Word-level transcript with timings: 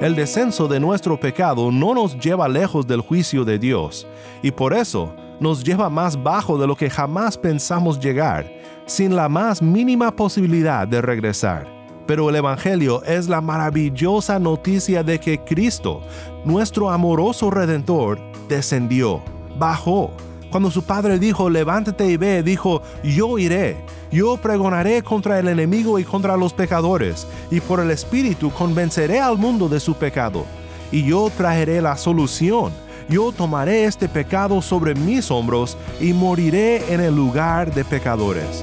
El 0.00 0.14
descenso 0.16 0.66
de 0.66 0.80
nuestro 0.80 1.20
pecado 1.20 1.70
no 1.70 1.94
nos 1.94 2.18
lleva 2.18 2.48
lejos 2.48 2.86
del 2.86 3.02
juicio 3.02 3.44
de 3.44 3.58
Dios, 3.58 4.06
y 4.42 4.50
por 4.50 4.72
eso 4.72 5.14
nos 5.40 5.62
lleva 5.62 5.90
más 5.90 6.22
bajo 6.22 6.56
de 6.56 6.66
lo 6.66 6.74
que 6.74 6.88
jamás 6.88 7.36
pensamos 7.36 8.00
llegar, 8.00 8.50
sin 8.86 9.14
la 9.14 9.28
más 9.28 9.60
mínima 9.60 10.10
posibilidad 10.16 10.88
de 10.88 11.02
regresar. 11.02 11.66
Pero 12.06 12.30
el 12.30 12.36
Evangelio 12.36 13.02
es 13.04 13.28
la 13.28 13.40
maravillosa 13.40 14.38
noticia 14.38 15.02
de 15.02 15.20
que 15.20 15.44
Cristo, 15.44 16.00
nuestro 16.44 16.90
amoroso 16.90 17.50
Redentor, 17.50 18.18
descendió, 18.48 19.22
bajó. 19.58 20.10
Cuando 20.50 20.70
su 20.70 20.82
padre 20.82 21.18
dijo, 21.18 21.48
levántate 21.48 22.10
y 22.10 22.16
ve, 22.16 22.42
dijo, 22.42 22.82
yo 23.02 23.38
iré 23.38 23.76
yo 24.10 24.36
pregonaré 24.36 25.02
contra 25.02 25.38
el 25.38 25.46
enemigo 25.46 25.98
y 25.98 26.04
contra 26.04 26.36
los 26.36 26.52
pecadores, 26.52 27.26
y 27.50 27.60
por 27.60 27.78
el 27.78 27.92
Espíritu 27.92 28.50
convenceré 28.50 29.20
al 29.20 29.38
mundo 29.38 29.68
de 29.68 29.78
su 29.78 29.94
pecado. 29.94 30.46
Y 30.90 31.04
yo 31.04 31.30
traeré 31.36 31.80
la 31.80 31.96
solución. 31.96 32.72
Yo 33.08 33.30
tomaré 33.32 33.84
este 33.84 34.08
pecado 34.08 34.62
sobre 34.62 34.94
mis 34.94 35.30
hombros 35.30 35.76
y 36.00 36.12
moriré 36.12 36.92
en 36.92 37.00
el 37.00 37.14
lugar 37.14 37.72
de 37.72 37.84
pecadores. 37.84 38.62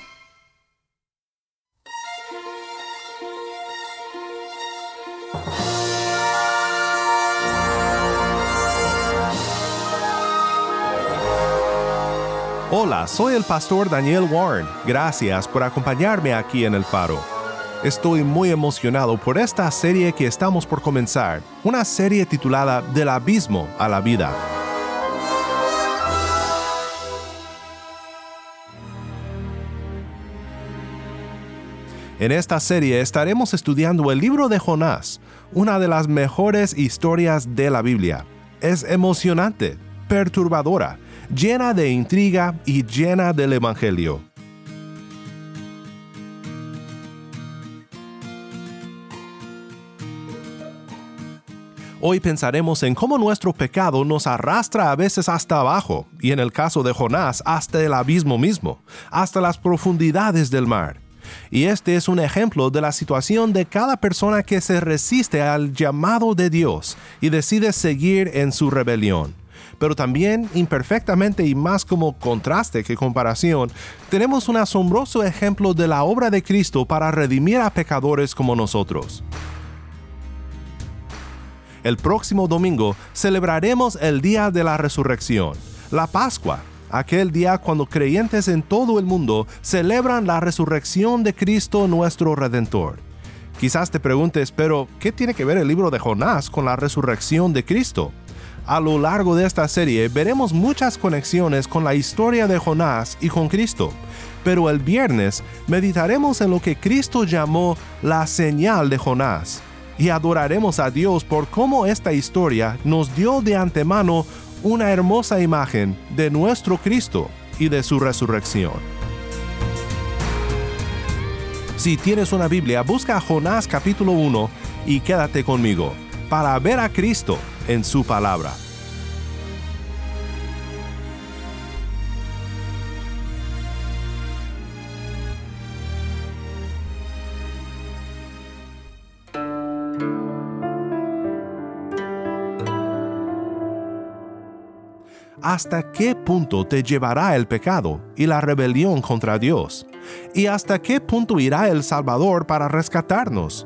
Hola, 12.73 13.05
soy 13.05 13.35
el 13.35 13.43
pastor 13.43 13.89
Daniel 13.89 14.27
Warren. 14.31 14.65
Gracias 14.85 15.45
por 15.45 15.61
acompañarme 15.61 16.33
aquí 16.33 16.63
en 16.63 16.73
el 16.73 16.85
faro. 16.85 17.19
Estoy 17.83 18.23
muy 18.23 18.49
emocionado 18.49 19.17
por 19.17 19.37
esta 19.37 19.69
serie 19.71 20.13
que 20.13 20.25
estamos 20.25 20.65
por 20.65 20.81
comenzar, 20.81 21.41
una 21.63 21.83
serie 21.83 22.25
titulada 22.25 22.81
Del 22.81 23.09
abismo 23.09 23.67
a 23.77 23.89
la 23.89 23.99
vida. 23.99 24.60
En 32.21 32.31
esta 32.31 32.59
serie 32.59 33.01
estaremos 33.01 33.55
estudiando 33.55 34.11
el 34.11 34.19
libro 34.19 34.47
de 34.47 34.59
Jonás, 34.59 35.19
una 35.53 35.79
de 35.79 35.87
las 35.87 36.07
mejores 36.07 36.77
historias 36.77 37.55
de 37.55 37.71
la 37.71 37.81
Biblia. 37.81 38.27
Es 38.61 38.83
emocionante, 38.83 39.79
perturbadora, 40.07 40.99
llena 41.33 41.73
de 41.73 41.89
intriga 41.89 42.53
y 42.63 42.85
llena 42.85 43.33
del 43.33 43.53
Evangelio. 43.53 44.21
Hoy 51.99 52.19
pensaremos 52.19 52.83
en 52.83 52.93
cómo 52.93 53.17
nuestro 53.17 53.51
pecado 53.51 54.05
nos 54.05 54.27
arrastra 54.27 54.91
a 54.91 54.95
veces 54.95 55.27
hasta 55.27 55.59
abajo, 55.59 56.05
y 56.19 56.33
en 56.33 56.39
el 56.39 56.51
caso 56.51 56.83
de 56.83 56.93
Jonás, 56.93 57.41
hasta 57.47 57.83
el 57.83 57.95
abismo 57.95 58.37
mismo, 58.37 58.83
hasta 59.09 59.41
las 59.41 59.57
profundidades 59.57 60.51
del 60.51 60.67
mar. 60.67 61.10
Y 61.49 61.65
este 61.65 61.95
es 61.95 62.07
un 62.07 62.19
ejemplo 62.19 62.69
de 62.69 62.81
la 62.81 62.91
situación 62.91 63.53
de 63.53 63.65
cada 63.65 63.97
persona 63.97 64.43
que 64.43 64.61
se 64.61 64.79
resiste 64.79 65.41
al 65.41 65.73
llamado 65.73 66.35
de 66.35 66.49
Dios 66.49 66.97
y 67.19 67.29
decide 67.29 67.73
seguir 67.73 68.31
en 68.33 68.51
su 68.51 68.69
rebelión 68.69 69.41
pero 69.81 69.95
también 69.95 70.47
imperfectamente 70.53 71.43
y 71.43 71.55
más 71.55 71.85
como 71.85 72.13
contraste 72.13 72.83
que 72.83 72.95
comparación, 72.95 73.71
tenemos 74.11 74.47
un 74.47 74.57
asombroso 74.57 75.23
ejemplo 75.23 75.73
de 75.73 75.87
la 75.87 76.03
obra 76.03 76.29
de 76.29 76.43
Cristo 76.43 76.85
para 76.85 77.09
redimir 77.09 77.57
a 77.57 77.71
pecadores 77.71 78.35
como 78.35 78.55
nosotros. 78.55 79.23
El 81.83 81.97
próximo 81.97 82.47
domingo 82.47 82.95
celebraremos 83.11 83.97
el 83.99 84.21
día 84.21 84.51
de 84.51 84.63
la 84.63 84.77
resurrección, 84.77 85.53
la 85.89 86.05
Pascua, 86.05 86.59
aquel 86.91 87.31
día 87.31 87.57
cuando 87.57 87.85
creyentes 87.85 88.47
en 88.47 88.61
todo 88.61 88.99
el 88.99 89.05
mundo 89.05 89.47
celebran 89.61 90.27
la 90.27 90.39
resurrección 90.39 91.23
de 91.23 91.33
Cristo 91.33 91.87
nuestro 91.87 92.35
Redentor. 92.35 92.99
Quizás 93.59 93.91
te 93.91 93.99
preguntes, 93.99 94.51
pero 94.51 94.87
¿qué 94.99 95.11
tiene 95.11 95.33
que 95.33 95.45
ver 95.45 95.57
el 95.57 95.67
libro 95.67 95.91
de 95.91 95.99
Jonás 95.99 96.49
con 96.49 96.65
la 96.65 96.75
resurrección 96.75 97.53
de 97.53 97.63
Cristo? 97.63 98.11
A 98.65 98.79
lo 98.79 98.99
largo 98.99 99.35
de 99.35 99.45
esta 99.45 99.67
serie 99.67 100.07
veremos 100.07 100.53
muchas 100.53 100.97
conexiones 100.97 101.67
con 101.67 101.83
la 101.83 101.95
historia 101.95 102.47
de 102.47 102.57
Jonás 102.57 103.17
y 103.21 103.29
con 103.29 103.49
Cristo, 103.49 103.91
pero 104.43 104.69
el 104.69 104.79
viernes 104.79 105.43
meditaremos 105.67 106.41
en 106.41 106.51
lo 106.51 106.61
que 106.61 106.75
Cristo 106.75 107.23
llamó 107.23 107.77
la 108.01 108.27
señal 108.27 108.89
de 108.89 108.97
Jonás 108.97 109.61
y 109.97 110.09
adoraremos 110.09 110.79
a 110.79 110.89
Dios 110.89 111.23
por 111.23 111.47
cómo 111.47 111.85
esta 111.85 112.13
historia 112.13 112.77
nos 112.83 113.15
dio 113.15 113.41
de 113.41 113.55
antemano 113.55 114.25
una 114.63 114.91
hermosa 114.91 115.41
imagen 115.41 115.97
de 116.15 116.29
nuestro 116.29 116.77
Cristo 116.77 117.29
y 117.59 117.69
de 117.69 117.83
su 117.83 117.99
resurrección. 117.99 118.73
Si 121.77 121.97
tienes 121.97 122.31
una 122.31 122.47
Biblia, 122.47 122.83
busca 122.83 123.19
Jonás 123.19 123.67
capítulo 123.67 124.11
1 124.11 124.49
y 124.85 124.99
quédate 124.99 125.43
conmigo 125.43 125.93
para 126.29 126.57
ver 126.59 126.79
a 126.79 126.89
Cristo 126.89 127.37
en 127.67 127.83
su 127.83 128.03
palabra. 128.03 128.53
¿Hasta 145.43 145.91
qué 145.91 146.15
punto 146.15 146.67
te 146.67 146.83
llevará 146.83 147.35
el 147.35 147.47
pecado 147.47 147.99
y 148.15 148.27
la 148.27 148.41
rebelión 148.41 149.01
contra 149.01 149.39
Dios? 149.39 149.87
¿Y 150.35 150.45
hasta 150.45 150.79
qué 150.79 151.01
punto 151.01 151.39
irá 151.39 151.67
el 151.67 151.83
Salvador 151.83 152.45
para 152.45 152.67
rescatarnos? 152.67 153.65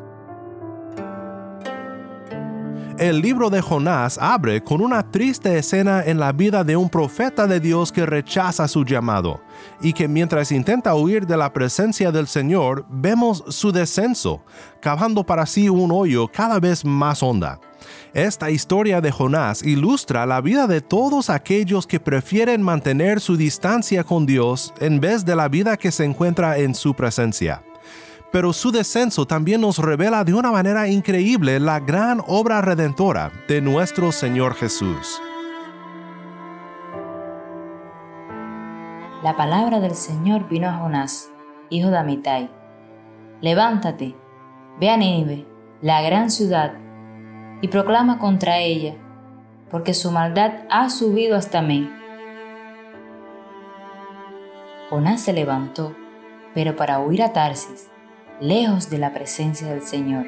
El 2.97 3.19
libro 3.19 3.49
de 3.49 3.59
Jonás 3.59 4.17
abre 4.21 4.63
con 4.63 4.79
una 4.79 5.11
triste 5.11 5.57
escena 5.57 6.01
en 6.01 6.17
la 6.17 6.31
vida 6.31 6.63
de 6.63 6.77
un 6.77 6.87
profeta 6.87 7.45
de 7.45 7.59
Dios 7.59 7.91
que 7.91 8.05
rechaza 8.05 8.69
su 8.69 8.85
llamado, 8.85 9.41
y 9.81 9.91
que 9.91 10.07
mientras 10.07 10.53
intenta 10.53 10.95
huir 10.95 11.27
de 11.27 11.35
la 11.35 11.51
presencia 11.51 12.09
del 12.09 12.27
Señor, 12.27 12.85
vemos 12.87 13.43
su 13.49 13.73
descenso, 13.73 14.45
cavando 14.81 15.25
para 15.25 15.45
sí 15.45 15.67
un 15.67 15.91
hoyo 15.91 16.29
cada 16.29 16.57
vez 16.61 16.85
más 16.85 17.21
honda. 17.21 17.59
Esta 18.13 18.49
historia 18.49 19.01
de 19.01 19.11
Jonás 19.11 19.63
ilustra 19.63 20.25
la 20.25 20.41
vida 20.41 20.67
de 20.67 20.81
todos 20.81 21.29
aquellos 21.29 21.87
que 21.87 21.99
prefieren 21.99 22.61
mantener 22.61 23.19
su 23.19 23.37
distancia 23.37 24.03
con 24.03 24.25
Dios 24.25 24.73
en 24.79 24.99
vez 24.99 25.25
de 25.25 25.35
la 25.35 25.47
vida 25.47 25.77
que 25.77 25.91
se 25.91 26.05
encuentra 26.05 26.57
en 26.57 26.75
su 26.75 26.93
presencia 26.93 27.63
pero 28.35 28.51
su 28.51 28.69
descenso 28.69 29.25
también 29.25 29.61
nos 29.61 29.77
revela 29.77 30.25
de 30.25 30.33
una 30.33 30.51
manera 30.51 30.89
increíble 30.89 31.57
la 31.57 31.79
gran 31.79 32.21
obra 32.27 32.59
redentora 32.59 33.31
de 33.47 33.61
nuestro 33.61 34.11
Señor 34.11 34.55
Jesús. 34.55 35.21
La 39.23 39.37
palabra 39.37 39.79
del 39.79 39.95
Señor 39.95 40.49
vino 40.49 40.67
a 40.67 40.73
Jonás, 40.73 41.31
hijo 41.69 41.89
de 41.91 41.97
Amitai. 41.97 42.51
Levántate, 43.39 44.15
ve 44.81 44.89
a 44.89 44.97
Nínive, 44.97 45.47
la 45.81 46.01
gran 46.01 46.29
ciudad, 46.29 46.73
y 47.61 47.67
proclama 47.67 48.19
contra 48.19 48.59
ella, 48.59 48.95
porque 49.69 49.93
su 49.93 50.11
maldad 50.11 50.65
ha 50.69 50.89
subido 50.89 51.35
hasta 51.35 51.61
mí. 51.61 51.89
Jonás 54.89 55.21
se 55.21 55.33
levantó, 55.33 55.95
pero 56.53 56.75
para 56.75 56.99
huir 56.99 57.23
a 57.23 57.33
Tarsis 57.33 57.89
lejos 58.41 58.89
de 58.89 58.97
la 58.97 59.13
presencia 59.13 59.67
del 59.67 59.81
Señor. 59.81 60.27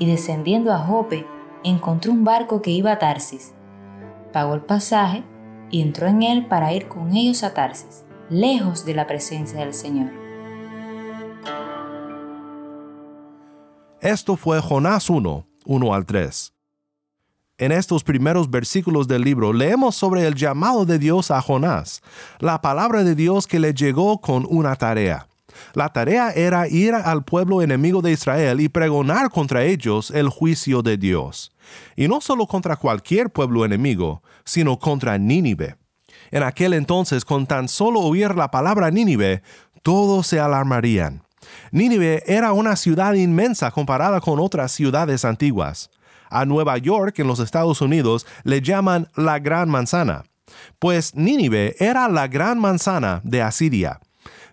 y 0.00 0.06
descendiendo 0.06 0.72
a 0.72 0.78
Jope, 0.78 1.26
encontró 1.64 2.12
un 2.12 2.22
barco 2.22 2.62
que 2.62 2.70
iba 2.70 2.92
a 2.92 3.00
Tarsis. 3.00 3.52
Pagó 4.32 4.54
el 4.54 4.60
pasaje 4.60 5.24
y 5.72 5.82
entró 5.82 6.06
en 6.06 6.22
él 6.22 6.46
para 6.46 6.72
ir 6.72 6.86
con 6.86 7.12
ellos 7.16 7.42
a 7.42 7.52
Tarsis, 7.52 8.04
lejos 8.30 8.84
de 8.84 8.94
la 8.94 9.08
presencia 9.08 9.58
del 9.58 9.74
Señor. 9.74 10.17
Esto 14.08 14.38
fue 14.38 14.58
Jonás 14.62 15.10
1, 15.10 15.46
1 15.66 15.94
al 15.94 16.06
3. 16.06 16.54
En 17.58 17.72
estos 17.72 18.02
primeros 18.02 18.50
versículos 18.50 19.06
del 19.06 19.20
libro 19.20 19.52
leemos 19.52 19.96
sobre 19.96 20.26
el 20.26 20.34
llamado 20.34 20.86
de 20.86 20.98
Dios 20.98 21.30
a 21.30 21.42
Jonás, 21.42 22.00
la 22.38 22.62
palabra 22.62 23.04
de 23.04 23.14
Dios 23.14 23.46
que 23.46 23.58
le 23.58 23.74
llegó 23.74 24.22
con 24.22 24.46
una 24.48 24.76
tarea. 24.76 25.28
La 25.74 25.90
tarea 25.90 26.30
era 26.30 26.68
ir 26.68 26.94
al 26.94 27.22
pueblo 27.22 27.60
enemigo 27.60 28.00
de 28.00 28.12
Israel 28.12 28.62
y 28.62 28.70
pregonar 28.70 29.28
contra 29.28 29.62
ellos 29.64 30.10
el 30.10 30.30
juicio 30.30 30.80
de 30.80 30.96
Dios. 30.96 31.52
Y 31.94 32.08
no 32.08 32.22
solo 32.22 32.46
contra 32.46 32.76
cualquier 32.76 33.28
pueblo 33.28 33.66
enemigo, 33.66 34.22
sino 34.42 34.78
contra 34.78 35.18
Nínive. 35.18 35.76
En 36.30 36.44
aquel 36.44 36.72
entonces, 36.72 37.26
con 37.26 37.46
tan 37.46 37.68
solo 37.68 38.00
oír 38.00 38.34
la 38.34 38.50
palabra 38.50 38.90
Nínive, 38.90 39.42
todos 39.82 40.26
se 40.26 40.40
alarmarían. 40.40 41.27
Nínive 41.70 42.22
era 42.26 42.52
una 42.52 42.76
ciudad 42.76 43.14
inmensa 43.14 43.70
comparada 43.70 44.20
con 44.20 44.40
otras 44.40 44.72
ciudades 44.72 45.24
antiguas. 45.24 45.90
A 46.30 46.44
Nueva 46.44 46.76
York, 46.78 47.18
en 47.18 47.26
los 47.26 47.40
Estados 47.40 47.80
Unidos, 47.80 48.26
le 48.44 48.60
llaman 48.60 49.08
la 49.16 49.38
Gran 49.38 49.68
Manzana, 49.68 50.24
pues 50.78 51.14
Nínive 51.14 51.74
era 51.78 52.08
la 52.08 52.28
Gran 52.28 52.58
Manzana 52.58 53.20
de 53.24 53.42
Asiria. 53.42 54.00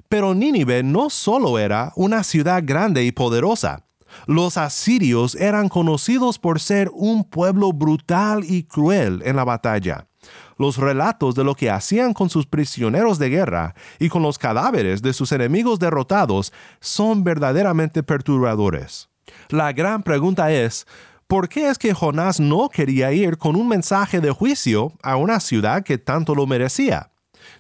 Pero 0.07 0.33
Nínive 0.33 0.83
no 0.83 1.09
solo 1.09 1.59
era 1.59 1.91
una 1.95 2.23
ciudad 2.23 2.63
grande 2.65 3.03
y 3.03 3.11
poderosa, 3.11 3.85
los 4.27 4.57
asirios 4.57 5.35
eran 5.35 5.69
conocidos 5.69 6.39
por 6.39 6.59
ser 6.59 6.89
un 6.93 7.23
pueblo 7.23 7.73
brutal 7.73 8.43
y 8.43 8.63
cruel 8.63 9.21
en 9.25 9.35
la 9.35 9.43
batalla. 9.43 10.07
Los 10.57 10.77
relatos 10.77 11.35
de 11.35 11.43
lo 11.43 11.55
que 11.55 11.69
hacían 11.69 12.13
con 12.13 12.29
sus 12.29 12.45
prisioneros 12.45 13.19
de 13.19 13.29
guerra 13.29 13.75
y 13.99 14.09
con 14.09 14.21
los 14.21 14.37
cadáveres 14.37 15.01
de 15.01 15.13
sus 15.13 15.31
enemigos 15.31 15.79
derrotados 15.79 16.53
son 16.79 17.23
verdaderamente 17.23 18.03
perturbadores. 18.03 19.09
La 19.49 19.73
gran 19.73 20.03
pregunta 20.03 20.51
es, 20.51 20.87
¿por 21.27 21.49
qué 21.49 21.69
es 21.69 21.77
que 21.77 21.93
Jonás 21.93 22.39
no 22.39 22.69
quería 22.69 23.11
ir 23.11 23.37
con 23.37 23.55
un 23.55 23.67
mensaje 23.67 24.21
de 24.21 24.31
juicio 24.31 24.93
a 25.03 25.17
una 25.17 25.39
ciudad 25.39 25.83
que 25.83 25.97
tanto 25.97 26.35
lo 26.35 26.47
merecía? 26.47 27.11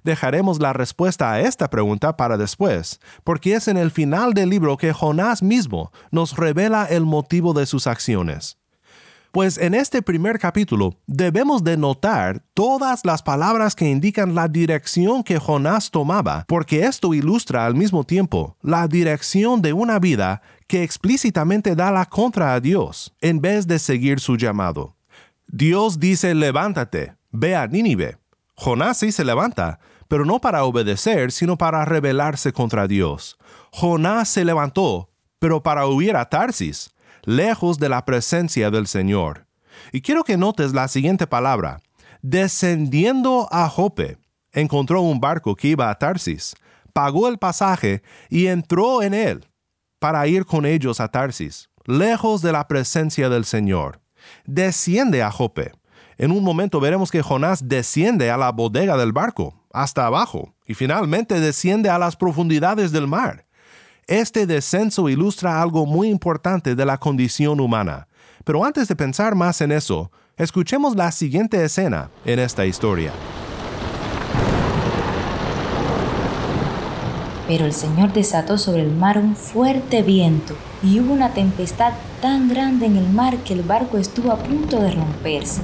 Dejaremos 0.03 0.59
la 0.59 0.73
respuesta 0.73 1.31
a 1.31 1.41
esta 1.41 1.69
pregunta 1.69 2.15
para 2.15 2.37
después, 2.37 2.99
porque 3.23 3.55
es 3.55 3.67
en 3.67 3.77
el 3.77 3.91
final 3.91 4.33
del 4.33 4.49
libro 4.49 4.77
que 4.77 4.93
Jonás 4.93 5.43
mismo 5.43 5.91
nos 6.11 6.35
revela 6.37 6.85
el 6.85 7.05
motivo 7.05 7.53
de 7.53 7.65
sus 7.65 7.87
acciones. 7.87 8.57
Pues 9.35 9.57
en 9.57 9.73
este 9.73 10.01
primer 10.01 10.39
capítulo 10.39 10.95
debemos 11.07 11.61
de 11.61 11.75
notar 11.75 12.41
todas 12.53 13.03
las 13.03 13.21
palabras 13.21 13.75
que 13.75 13.89
indican 13.89 14.33
la 14.33 14.47
dirección 14.47 15.25
que 15.25 15.39
Jonás 15.39 15.91
tomaba, 15.91 16.45
porque 16.47 16.85
esto 16.85 17.13
ilustra 17.13 17.65
al 17.65 17.75
mismo 17.75 18.05
tiempo 18.05 18.55
la 18.61 18.87
dirección 18.87 19.61
de 19.61 19.73
una 19.73 19.99
vida 19.99 20.41
que 20.67 20.83
explícitamente 20.83 21.75
da 21.75 21.91
la 21.91 22.05
contra 22.05 22.53
a 22.53 22.61
Dios, 22.61 23.13
en 23.19 23.41
vez 23.41 23.67
de 23.67 23.77
seguir 23.77 24.21
su 24.21 24.37
llamado. 24.37 24.95
Dios 25.47 25.99
dice, 25.99 26.33
levántate, 26.33 27.15
ve 27.29 27.57
a 27.57 27.67
Nínive. 27.67 28.17
Jonás 28.55 28.99
sí 28.99 29.11
se 29.11 29.25
levanta, 29.25 29.79
pero 30.07 30.23
no 30.23 30.39
para 30.39 30.63
obedecer, 30.63 31.33
sino 31.33 31.57
para 31.57 31.83
rebelarse 31.83 32.53
contra 32.53 32.87
Dios. 32.87 33.37
Jonás 33.73 34.29
se 34.29 34.45
levantó, 34.45 35.09
pero 35.39 35.61
para 35.61 35.87
huir 35.87 36.15
a 36.15 36.29
Tarsis, 36.29 36.94
lejos 37.25 37.79
de 37.79 37.89
la 37.89 38.05
presencia 38.05 38.71
del 38.71 38.87
Señor. 38.87 39.47
Y 39.91 40.01
quiero 40.01 40.23
que 40.23 40.37
notes 40.37 40.73
la 40.73 40.87
siguiente 40.87 41.27
palabra. 41.27 41.81
Descendiendo 42.21 43.47
a 43.51 43.69
Jope, 43.69 44.17
encontró 44.51 45.01
un 45.01 45.19
barco 45.19 45.55
que 45.55 45.69
iba 45.69 45.89
a 45.89 45.95
Tarsis, 45.95 46.55
pagó 46.93 47.27
el 47.27 47.37
pasaje 47.37 48.01
y 48.29 48.47
entró 48.47 49.03
en 49.03 49.13
él 49.13 49.45
para 49.99 50.25
ir 50.27 50.45
con 50.45 50.65
ellos 50.65 50.99
a 50.99 51.09
Tarsis, 51.09 51.69
lejos 51.85 52.41
de 52.41 52.51
la 52.51 52.67
presencia 52.67 53.29
del 53.29 53.45
Señor. 53.45 54.01
Desciende 54.45 55.21
a 55.21 55.31
Jope. 55.31 55.71
En 56.17 56.31
un 56.31 56.43
momento 56.43 56.79
veremos 56.79 57.11
que 57.11 57.21
Jonás 57.21 57.67
desciende 57.67 58.31
a 58.31 58.37
la 58.37 58.51
bodega 58.51 58.97
del 58.97 59.11
barco, 59.11 59.65
hasta 59.73 60.05
abajo, 60.05 60.55
y 60.65 60.73
finalmente 60.73 61.39
desciende 61.39 61.89
a 61.89 61.99
las 61.99 62.15
profundidades 62.15 62.91
del 62.91 63.07
mar. 63.07 63.44
Este 64.07 64.45
descenso 64.45 65.09
ilustra 65.09 65.63
algo 65.63 65.87
muy 65.87 66.09
importante 66.09 66.75
de 66.75 66.85
la 66.85 66.99
condición 66.99 67.59
humana. 67.59 68.07
Pero 68.43 68.63
antes 68.63 68.87
de 68.87 68.95
pensar 68.95 69.33
más 69.33 69.61
en 69.61 69.71
eso, 69.71 70.11
escuchemos 70.37 70.95
la 70.95 71.11
siguiente 71.11 71.63
escena 71.63 72.11
en 72.23 72.37
esta 72.37 72.67
historia. 72.67 73.11
Pero 77.47 77.65
el 77.65 77.73
Señor 77.73 78.13
desató 78.13 78.59
sobre 78.59 78.83
el 78.83 78.91
mar 78.91 79.17
un 79.17 79.35
fuerte 79.35 80.03
viento 80.03 80.55
y 80.83 80.99
hubo 80.99 81.11
una 81.11 81.33
tempestad 81.33 81.93
tan 82.21 82.47
grande 82.47 82.85
en 82.85 82.97
el 82.97 83.09
mar 83.09 83.37
que 83.37 83.53
el 83.53 83.63
barco 83.63 83.97
estuvo 83.97 84.31
a 84.31 84.37
punto 84.37 84.81
de 84.81 84.91
romperse. 84.91 85.61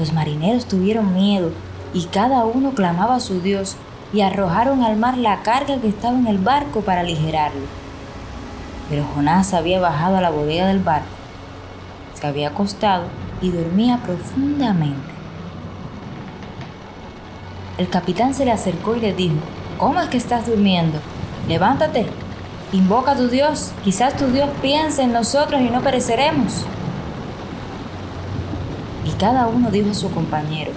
Los 0.00 0.12
marineros 0.12 0.66
tuvieron 0.66 1.14
miedo 1.14 1.52
y 1.94 2.06
cada 2.06 2.44
uno 2.44 2.74
clamaba 2.74 3.14
a 3.14 3.20
su 3.20 3.40
Dios 3.40 3.76
y 4.16 4.22
arrojaron 4.22 4.82
al 4.82 4.96
mar 4.96 5.18
la 5.18 5.42
carga 5.42 5.78
que 5.78 5.88
estaba 5.88 6.16
en 6.16 6.26
el 6.26 6.38
barco 6.38 6.80
para 6.80 7.02
aligerarlo. 7.02 7.66
Pero 8.88 9.04
Jonás 9.14 9.52
había 9.52 9.78
bajado 9.78 10.16
a 10.16 10.22
la 10.22 10.30
bodega 10.30 10.68
del 10.68 10.78
barco, 10.78 11.10
se 12.18 12.26
había 12.26 12.48
acostado 12.48 13.04
y 13.42 13.50
dormía 13.50 13.98
profundamente. 13.98 15.10
El 17.76 17.90
capitán 17.90 18.32
se 18.32 18.46
le 18.46 18.52
acercó 18.52 18.96
y 18.96 19.00
le 19.00 19.12
dijo, 19.12 19.36
¿cómo 19.76 20.00
es 20.00 20.08
que 20.08 20.16
estás 20.16 20.46
durmiendo? 20.46 20.98
Levántate, 21.46 22.06
invoca 22.72 23.10
a 23.10 23.16
tu 23.16 23.28
Dios, 23.28 23.72
quizás 23.84 24.16
tu 24.16 24.28
Dios 24.28 24.48
piense 24.62 25.02
en 25.02 25.12
nosotros 25.12 25.60
y 25.60 25.68
no 25.68 25.82
pereceremos. 25.82 26.64
Y 29.04 29.10
cada 29.18 29.46
uno 29.46 29.70
dijo 29.70 29.90
a 29.90 29.94
su 29.94 30.10
compañero, 30.10 30.72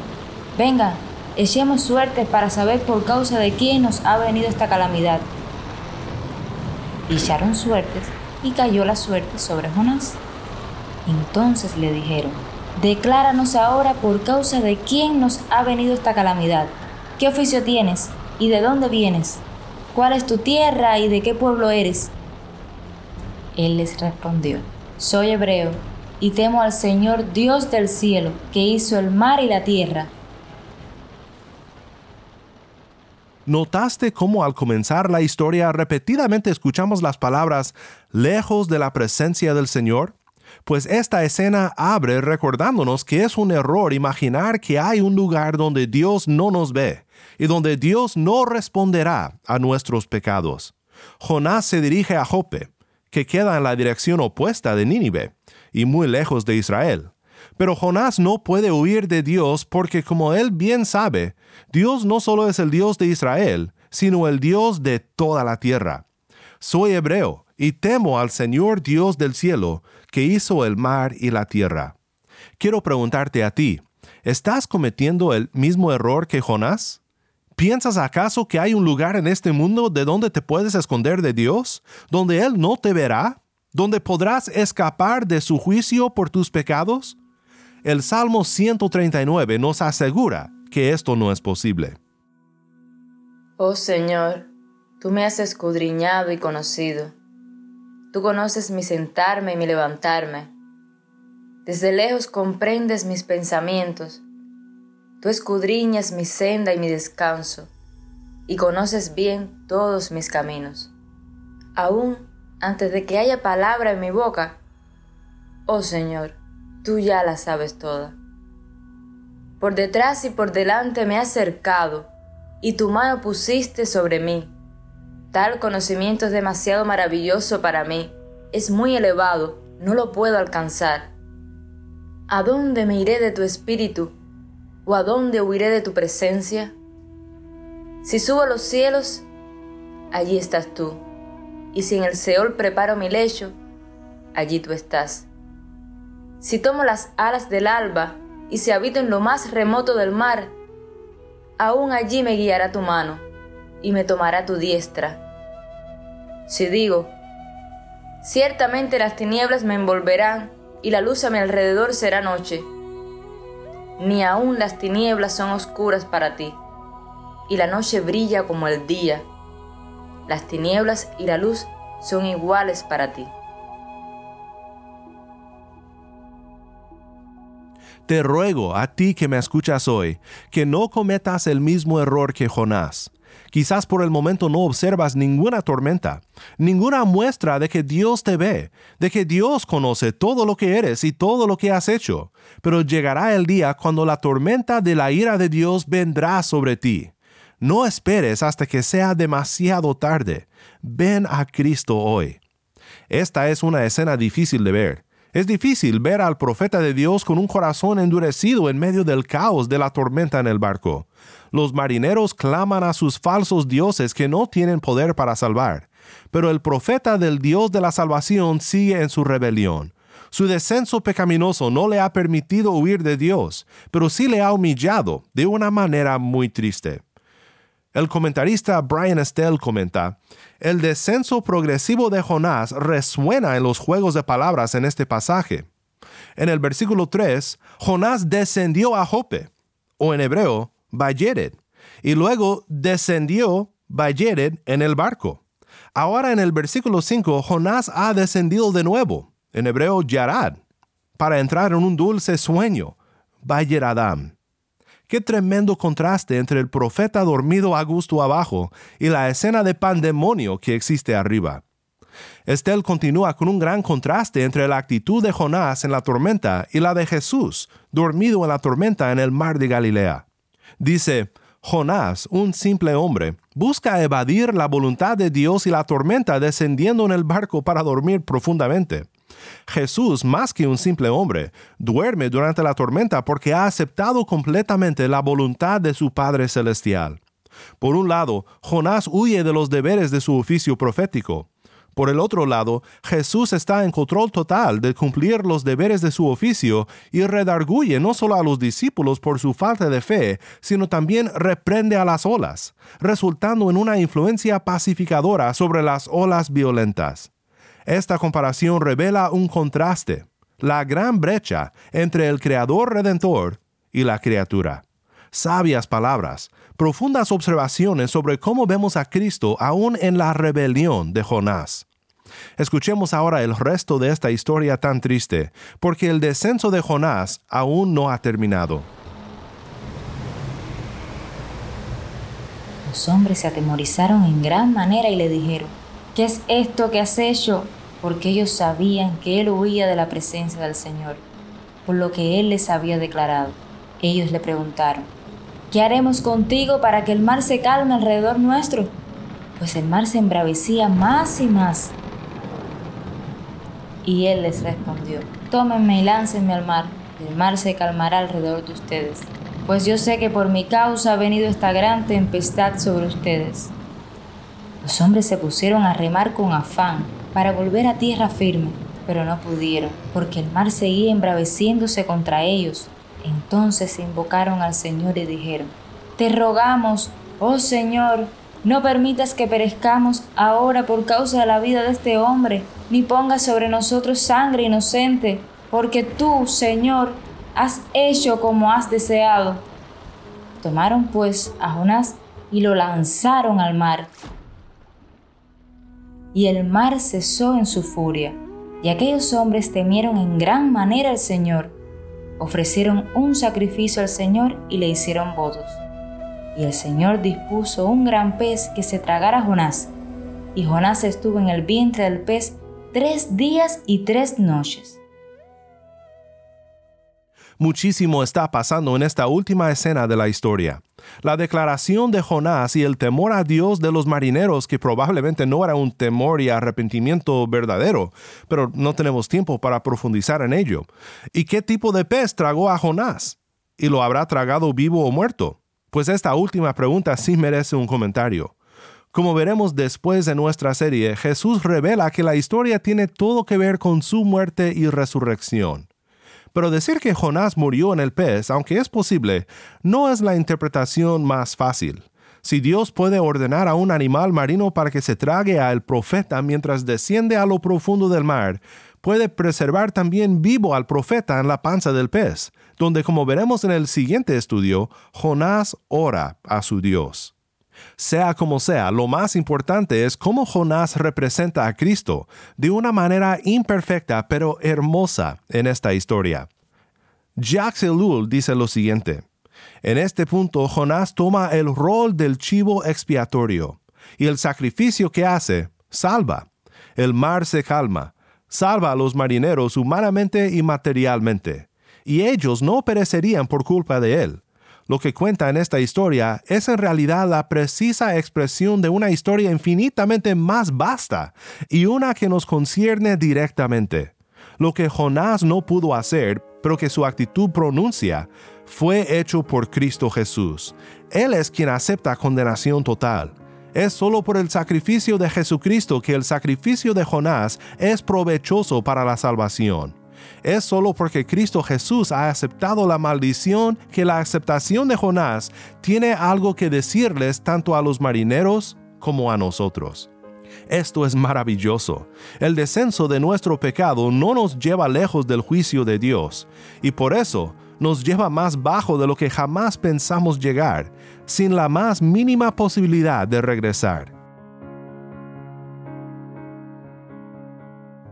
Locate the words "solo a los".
298.13-298.58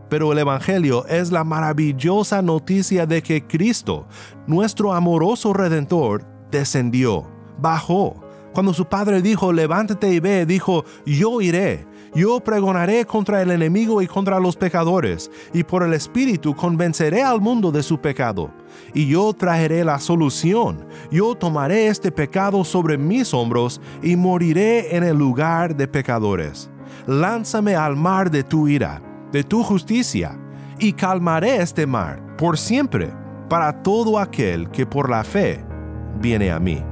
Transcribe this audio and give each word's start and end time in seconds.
Pero 0.08 0.32
el 0.32 0.38
Evangelio 0.38 1.06
es 1.06 1.30
la 1.30 1.44
maravillosa 1.44 2.40
noticia 2.42 3.06
de 3.06 3.22
que 3.22 3.46
Cristo, 3.46 4.06
nuestro 4.46 4.92
amoroso 4.92 5.52
Redentor, 5.52 6.24
descendió, 6.50 7.26
bajó. 7.58 8.16
Cuando 8.54 8.72
su 8.72 8.86
Padre 8.86 9.20
dijo, 9.20 9.52
levántate 9.52 10.12
y 10.12 10.20
ve, 10.20 10.46
dijo, 10.46 10.84
yo 11.04 11.40
iré, 11.40 11.86
yo 12.14 12.40
pregonaré 12.40 13.04
contra 13.04 13.42
el 13.42 13.50
enemigo 13.50 14.00
y 14.00 14.06
contra 14.06 14.40
los 14.40 14.56
pecadores, 14.56 15.30
y 15.52 15.62
por 15.62 15.82
el 15.82 15.92
Espíritu 15.92 16.56
convenceré 16.56 17.22
al 17.22 17.40
mundo 17.40 17.70
de 17.70 17.82
su 17.82 18.00
pecado. 18.00 18.50
Y 18.94 19.06
yo 19.06 19.32
traeré 19.34 19.84
la 19.84 19.98
solución, 19.98 20.86
yo 21.10 21.34
tomaré 21.34 21.88
este 21.88 22.10
pecado 22.10 22.64
sobre 22.64 22.96
mis 22.96 23.34
hombros 23.34 23.80
y 24.02 24.16
moriré 24.16 24.96
en 24.96 25.04
el 25.04 25.16
lugar 25.16 25.76
de 25.76 25.86
pecadores. 25.86 26.70
Lánzame 27.06 27.76
al 27.76 27.96
mar 27.96 28.30
de 28.30 28.42
tu 28.42 28.66
ira 28.66 29.02
de 29.32 29.44
tu 29.44 29.62
justicia, 29.62 30.38
y 30.78 30.92
calmaré 30.92 31.56
este 31.56 31.86
mar 31.86 32.20
por 32.36 32.56
siempre 32.56 33.12
para 33.48 33.82
todo 33.82 34.18
aquel 34.18 34.68
que 34.70 34.86
por 34.86 35.10
la 35.10 35.24
fe 35.24 35.64
viene 36.20 36.50
a 36.50 36.60
mí. 36.60 36.82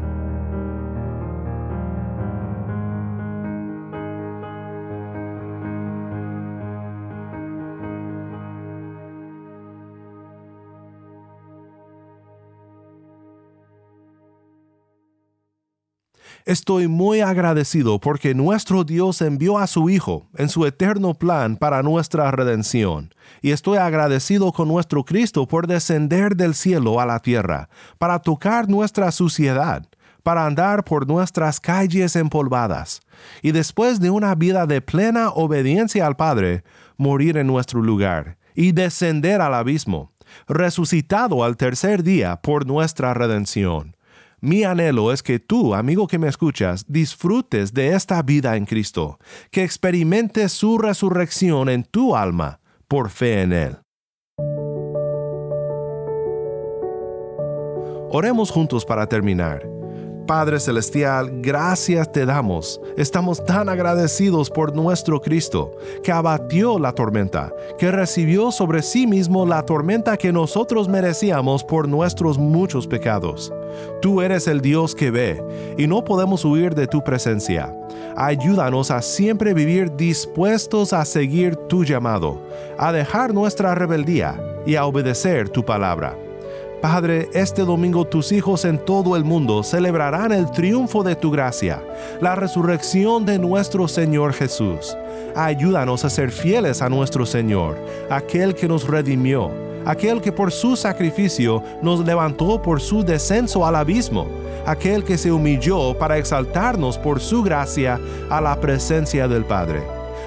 Estoy 16.47 16.87
muy 16.87 17.23
agradecido 17.23 17.99
porque 17.99 18.33
nuestro 18.33 18.85
Dios 18.85 19.21
envió 19.21 19.59
a 19.59 19.67
su 19.67 19.91
Hijo 19.91 20.29
en 20.37 20.49
su 20.49 20.65
eterno 20.65 21.13
plan 21.13 21.57
para 21.57 21.83
nuestra 21.83 22.31
redención, 22.31 23.13
y 23.43 23.51
estoy 23.51 23.79
agradecido 23.79 24.53
con 24.53 24.69
nuestro 24.69 25.05
Cristo 25.05 25.49
por 25.49 25.67
descender 25.67 26.37
del 26.37 26.55
cielo 26.55 27.01
a 27.01 27.05
la 27.05 27.19
tierra, 27.19 27.69
para 27.99 28.21
tocar 28.21 28.69
nuestra 28.69 29.11
suciedad, 29.11 29.89
para 30.23 30.47
andar 30.47 30.85
por 30.85 31.09
nuestras 31.09 31.59
calles 31.59 32.15
empolvadas, 32.15 33.01
y 33.43 33.51
después 33.51 33.99
de 33.99 34.11
una 34.11 34.37
vida 34.37 34.67
de 34.67 34.81
plena 34.81 35.31
obediencia 35.31 36.07
al 36.07 36.15
Padre, 36.15 36.63
morir 36.97 37.39
en 37.39 37.49
nuestro 37.49 37.83
lugar, 37.83 38.39
y 38.55 38.71
descender 38.71 39.41
al 39.41 39.53
abismo, 39.53 40.13
resucitado 40.47 41.43
al 41.43 41.57
tercer 41.57 42.05
día 42.05 42.37
por 42.37 42.67
nuestra 42.67 43.15
redención 43.15 43.96
mi 44.41 44.65
anhelo 44.65 45.13
es 45.13 45.23
que 45.23 45.39
tú, 45.39 45.75
amigo 45.75 46.07
que 46.07 46.19
me 46.19 46.29
escuchas, 46.29 46.85
disfrutes 46.89 47.73
de 47.73 47.95
esta 47.95 48.21
vida 48.23 48.57
en 48.57 48.67
Cristo, 48.67 49.19
que 49.51 49.65
experimentes 49.65 50.53
su 50.53 50.79
resurrección 50.79 51.69
en 51.69 51.85
tu 51.85 52.15
alma 52.15 52.61
por 52.87 53.11
fe 53.11 53.43
en 53.43 53.53
Él. 53.53 53.79
Oremos 58.11 58.51
juntos 58.51 58.85
para 58.85 59.07
terminar. 59.07 59.76
Padre 60.27 60.59
Celestial, 60.59 61.31
gracias 61.41 62.11
te 62.11 62.27
damos. 62.27 62.81
Estamos 62.97 63.45
tan 63.45 63.69
agradecidos 63.69 64.51
por 64.51 64.75
nuestro 64.75 65.21
Cristo, 65.21 65.71
que 66.03 66.11
abatió 66.11 66.79
la 66.79 66.93
tormenta, 66.93 67.53
que 67.79 67.93
recibió 67.93 68.51
sobre 68.51 68.83
sí 68.83 69.07
mismo 69.07 69.47
la 69.47 69.65
tormenta 69.65 70.17
que 70.17 70.33
nosotros 70.33 70.89
merecíamos 70.89 71.63
por 71.63 71.89
nuestros 71.89 72.39
muchos 72.39 72.89
pecados. 72.89 73.53
Tú 74.03 74.21
eres 74.21 74.49
el 74.49 74.61
Dios 74.61 74.95
que 74.95 75.13
ve, 75.13 75.43
y 75.79 75.87
no 75.87 76.03
podemos 76.05 76.45
huir 76.45 76.75
de 76.75 76.89
tu 76.89 77.05
presencia. 77.05 77.73
Ayúdanos 78.17 78.91
a 78.91 79.03
siempre 79.03 79.55
vivir 79.55 79.95
dispuestos 79.95 80.93
a 80.93 81.05
seguir 81.05 81.55
tu 81.55 81.85
llamado, 81.85 82.41
a 82.79 82.91
dejar 82.91 83.33
nuestra 83.33 83.75
rebeldía 83.77 84.41
y 84.67 84.75
a 84.75 84.87
obedecer 84.87 85.49
tu 85.49 85.65
palabra. 85.65 86.17
Padre, 86.89 87.29
este 87.33 87.63
domingo 87.63 88.05
tus 88.05 88.31
hijos 88.31 88.65
en 88.65 88.79
todo 88.79 89.17
el 89.17 89.25
mundo 89.25 89.65
celebrarán 89.65 90.31
el 90.31 90.49
triunfo 90.53 91.03
de 91.03 91.17
tu 91.17 91.33
gracia, 91.33 91.83
la 92.21 92.37
resurrección 92.37 93.27
de 93.27 93.41
nuestro 93.41 93.89
Señor 93.89 94.33
Jesús. 94.33 94.97
Ayúdanos 95.35 96.05
a 96.05 96.11
ser 96.11 96.31
fieles 96.31 96.83
a 96.83 96.89
nuestro 96.89 97.27
Señor, 97.27 97.77
aquel 98.09 98.55
que 98.55 98.69
nos 98.69 98.87
redimió, 98.87 99.51
aquel 99.85 100.21
que 100.21 100.31
por 100.31 100.53
su 100.53 100.77
sacrificio 100.77 101.61
nos 101.83 102.07
levantó 102.07 102.63
por 102.63 102.81
su 102.81 103.03
descenso 103.03 103.67
al 103.67 103.75
abismo, 103.75 104.29
aquel 104.65 105.03
que 105.03 105.19
se 105.19 105.33
humilló 105.33 105.99
para 105.99 106.19
exaltarnos 106.19 106.99
por 106.99 107.19
su 107.19 107.43
gracia 107.43 107.99
a 108.31 108.41
la 108.41 108.61
presencia 108.61 109.27
del 109.27 109.45
Padre. 109.45 109.83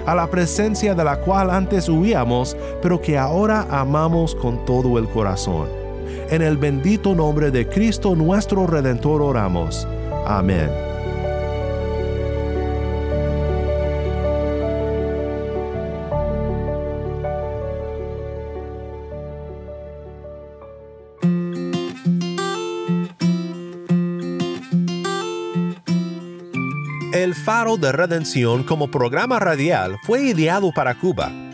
a 0.05 0.15
la 0.15 0.27
presencia 0.27 0.95
de 0.95 1.03
la 1.03 1.19
cual 1.19 1.51
antes 1.51 1.87
huíamos, 1.87 2.57
pero 2.81 2.99
que 2.99 3.17
ahora 3.17 3.67
amamos 3.69 4.33
con 4.33 4.65
todo 4.65 4.97
el 4.97 5.07
corazón. 5.07 5.78
En 6.29 6.41
el 6.41 6.57
bendito 6.57 7.15
nombre 7.15 7.51
de 7.51 7.67
Cristo 7.67 8.15
nuestro 8.15 8.67
Redentor 8.67 9.21
oramos. 9.21 9.87
Amén. 10.25 10.69
El 27.19 27.35
Faro 27.35 27.75
de 27.75 27.91
Redención 27.91 28.63
como 28.63 28.89
programa 28.89 29.39
radial 29.39 29.97
fue 30.03 30.21
ideado 30.21 30.71
para 30.73 30.97
Cuba, 30.97 31.31